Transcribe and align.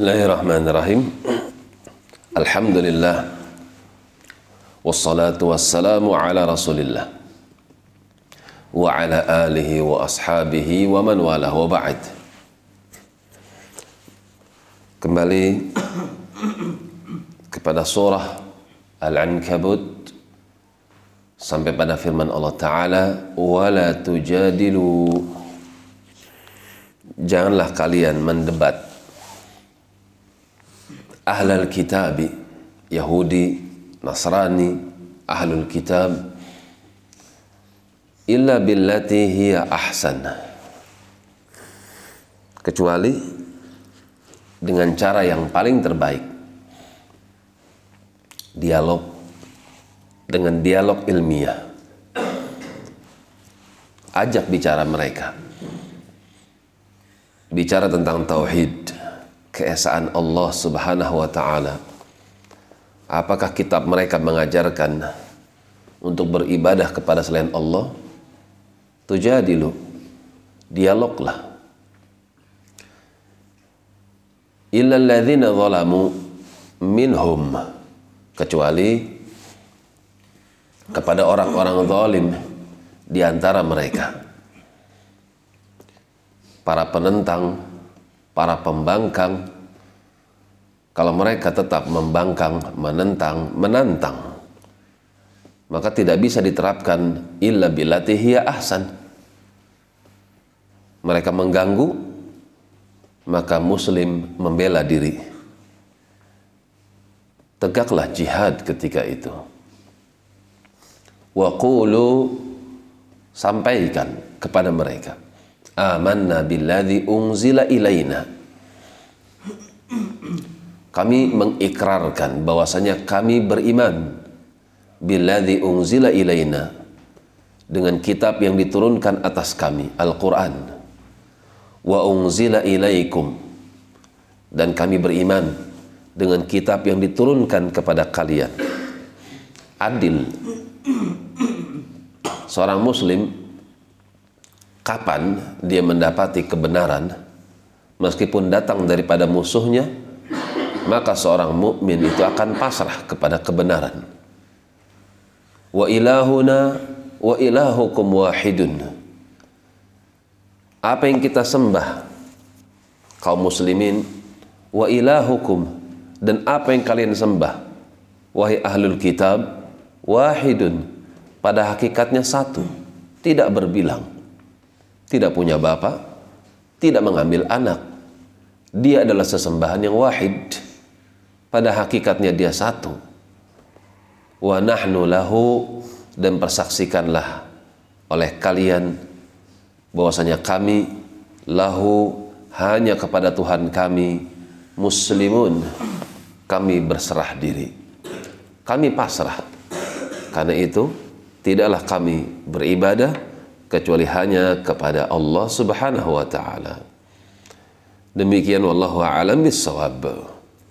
الله 0.00 0.24
الرحمن 0.32 0.64
الرحيم 0.64 1.00
الحمد 2.32 2.76
لله 2.88 3.16
والصلاة 4.80 5.36
والسلام 5.36 6.00
على 6.08 6.40
رسول 6.48 6.80
الله 6.80 7.04
وعلى 8.72 9.18
آله 9.44 9.70
وأصحابه 9.84 10.68
ومن 10.88 11.16
والاه 11.20 11.52
وبعد 11.52 11.98
Kembali 15.04 15.68
kepada 17.52 17.84
surah 17.84 18.40
Al-Ankabut 19.04 20.16
sampai 21.36 21.76
pada 21.76 22.00
firman 22.00 22.32
Allah 22.32 22.56
Ta'ala 22.56 23.04
وَلَا 23.36 24.00
تُجَادِلُوا 24.00 25.12
Janganlah 27.20 27.76
kalian 27.76 28.24
mendebat 28.24 28.89
ahlal 31.24 31.68
kitabi 31.68 32.30
Yahudi 32.90 33.60
Nasrani 34.00 34.74
ahlul 35.28 35.68
kitab 35.68 36.10
illa 38.30 38.56
billati 38.62 39.20
hiya 39.28 39.68
ahsan. 39.68 40.24
Kecuali 42.60 43.12
dengan 44.60 44.92
cara 44.96 45.24
yang 45.24 45.48
paling 45.48 45.80
terbaik. 45.80 46.24
Dialog 48.50 49.02
dengan 50.28 50.60
dialog 50.60 51.06
ilmiah. 51.08 51.58
Ajak 54.10 54.50
bicara 54.50 54.84
mereka. 54.84 55.32
Bicara 57.50 57.90
tentang 57.90 58.26
tauhid 58.26 58.90
keesaan 59.60 60.08
Allah 60.16 60.48
Subhanahu 60.48 61.20
wa 61.20 61.28
taala. 61.28 61.76
Apakah 63.04 63.52
kitab 63.52 63.84
mereka 63.84 64.16
mengajarkan 64.16 65.04
untuk 66.00 66.40
beribadah 66.40 66.88
kepada 66.88 67.20
selain 67.20 67.52
Allah? 67.52 67.92
Tujadilu. 69.04 69.74
Dialoglah. 70.70 71.50
Illa 74.70 74.96
minhum 76.80 77.42
kecuali 78.38 79.18
kepada 80.94 81.26
orang-orang 81.26 81.76
zalim 81.90 82.26
di 83.04 83.20
antara 83.20 83.60
mereka. 83.66 84.14
Para 86.62 86.86
penentang 86.86 87.69
para 88.40 88.56
pembangkang. 88.64 89.52
Kalau 90.96 91.12
mereka 91.12 91.52
tetap 91.52 91.84
membangkang, 91.92 92.56
menentang, 92.72 93.52
menantang 93.52 94.16
maka 95.70 95.92
tidak 95.94 96.18
bisa 96.18 96.42
diterapkan 96.42 97.20
illa 97.38 97.70
billati 97.70 98.16
ahsan. 98.34 98.90
Mereka 101.04 101.30
mengganggu 101.30 101.88
maka 103.28 103.62
muslim 103.62 104.34
membela 104.34 104.82
diri. 104.82 105.14
Tegaklah 107.60 108.08
jihad 108.10 108.64
ketika 108.66 109.04
itu. 109.06 109.30
Wa 111.36 111.54
qulu 111.54 112.34
sampaikan 113.30 114.10
kepada 114.42 114.74
mereka 114.74 115.29
amanna 115.76 116.42
billadhi 116.46 117.06
unzila 117.06 117.66
ilaina 117.66 118.26
kami 120.90 121.30
mengikrarkan 121.30 122.42
bahwasanya 122.42 123.06
kami 123.06 123.42
beriman 123.42 124.10
billadhi 124.98 125.62
unzila 125.62 126.10
ilaina 126.10 126.74
dengan 127.70 128.02
kitab 128.02 128.42
yang 128.42 128.58
diturunkan 128.58 129.22
atas 129.22 129.54
kami 129.54 129.94
Al-Quran. 129.94 130.82
Wa 131.80 132.04
unzila 132.04 132.60
ilaikum 132.66 133.38
dan 134.50 134.74
kami 134.74 134.98
beriman 134.98 135.54
dengan 136.12 136.44
kitab 136.44 136.84
yang 136.84 136.98
diturunkan 136.98 137.70
kepada 137.70 138.10
kalian. 138.10 138.50
Adil. 139.80 140.26
Seorang 142.50 142.82
muslim 142.82 143.39
kapan 144.80 145.38
dia 145.60 145.84
mendapati 145.84 146.44
kebenaran 146.44 147.12
meskipun 148.00 148.48
datang 148.48 148.88
daripada 148.88 149.28
musuhnya 149.28 149.86
maka 150.88 151.12
seorang 151.12 151.52
mukmin 151.52 152.00
itu 152.00 152.24
akan 152.24 152.56
pasrah 152.56 153.04
kepada 153.04 153.36
kebenaran. 153.38 154.02
Wa 155.70 155.86
ilahuna 155.86 156.80
wa 157.20 157.34
ilahukum 157.36 158.06
wahidun. 158.26 158.90
Apa 160.80 161.06
yang 161.12 161.20
kita 161.20 161.44
sembah 161.44 162.08
kaum 163.20 163.44
muslimin 163.44 164.02
wa 164.72 164.88
ilahukum 164.88 165.68
dan 166.18 166.40
apa 166.48 166.72
yang 166.72 166.82
kalian 166.82 167.12
sembah 167.12 167.60
wahai 168.32 168.64
ahlul 168.64 168.96
kitab 168.96 169.68
wahidun 170.00 170.88
pada 171.44 171.68
hakikatnya 171.76 172.24
satu 172.24 172.64
tidak 173.20 173.52
berbilang 173.52 174.19
tidak 175.10 175.34
punya 175.34 175.58
bapak, 175.58 175.98
tidak 176.78 177.02
mengambil 177.02 177.42
anak. 177.50 177.82
Dia 178.70 179.02
adalah 179.02 179.26
sesembahan 179.26 179.82
yang 179.82 179.98
wahid. 179.98 180.54
Pada 181.50 181.74
hakikatnya 181.74 182.30
dia 182.30 182.54
satu. 182.54 182.94
Wa 184.38 184.62
nahnu 184.62 185.02
lahu 185.10 185.82
dan 186.14 186.38
persaksikanlah 186.38 187.42
oleh 188.06 188.38
kalian 188.38 188.94
bahwasanya 189.90 190.38
kami 190.38 190.86
lahu 191.50 192.14
hanya 192.54 192.94
kepada 192.94 193.34
Tuhan 193.34 193.70
kami 193.74 194.26
muslimun 194.78 195.62
kami 196.46 196.82
berserah 196.82 197.34
diri 197.38 197.70
kami 198.66 198.90
pasrah 198.94 199.38
karena 200.34 200.54
itu 200.54 200.90
tidaklah 201.42 201.82
kami 201.86 202.26
beribadah 202.46 203.29
kecuali 203.70 204.02
hanya 204.04 204.58
kepada 204.60 205.06
Allah 205.06 205.46
Subhanahu 205.46 206.18
wa 206.18 206.26
taala. 206.26 206.82
Demikian 208.10 208.66
wallahu 208.66 209.06
a'lam 209.06 209.46
bissawab. 209.46 210.29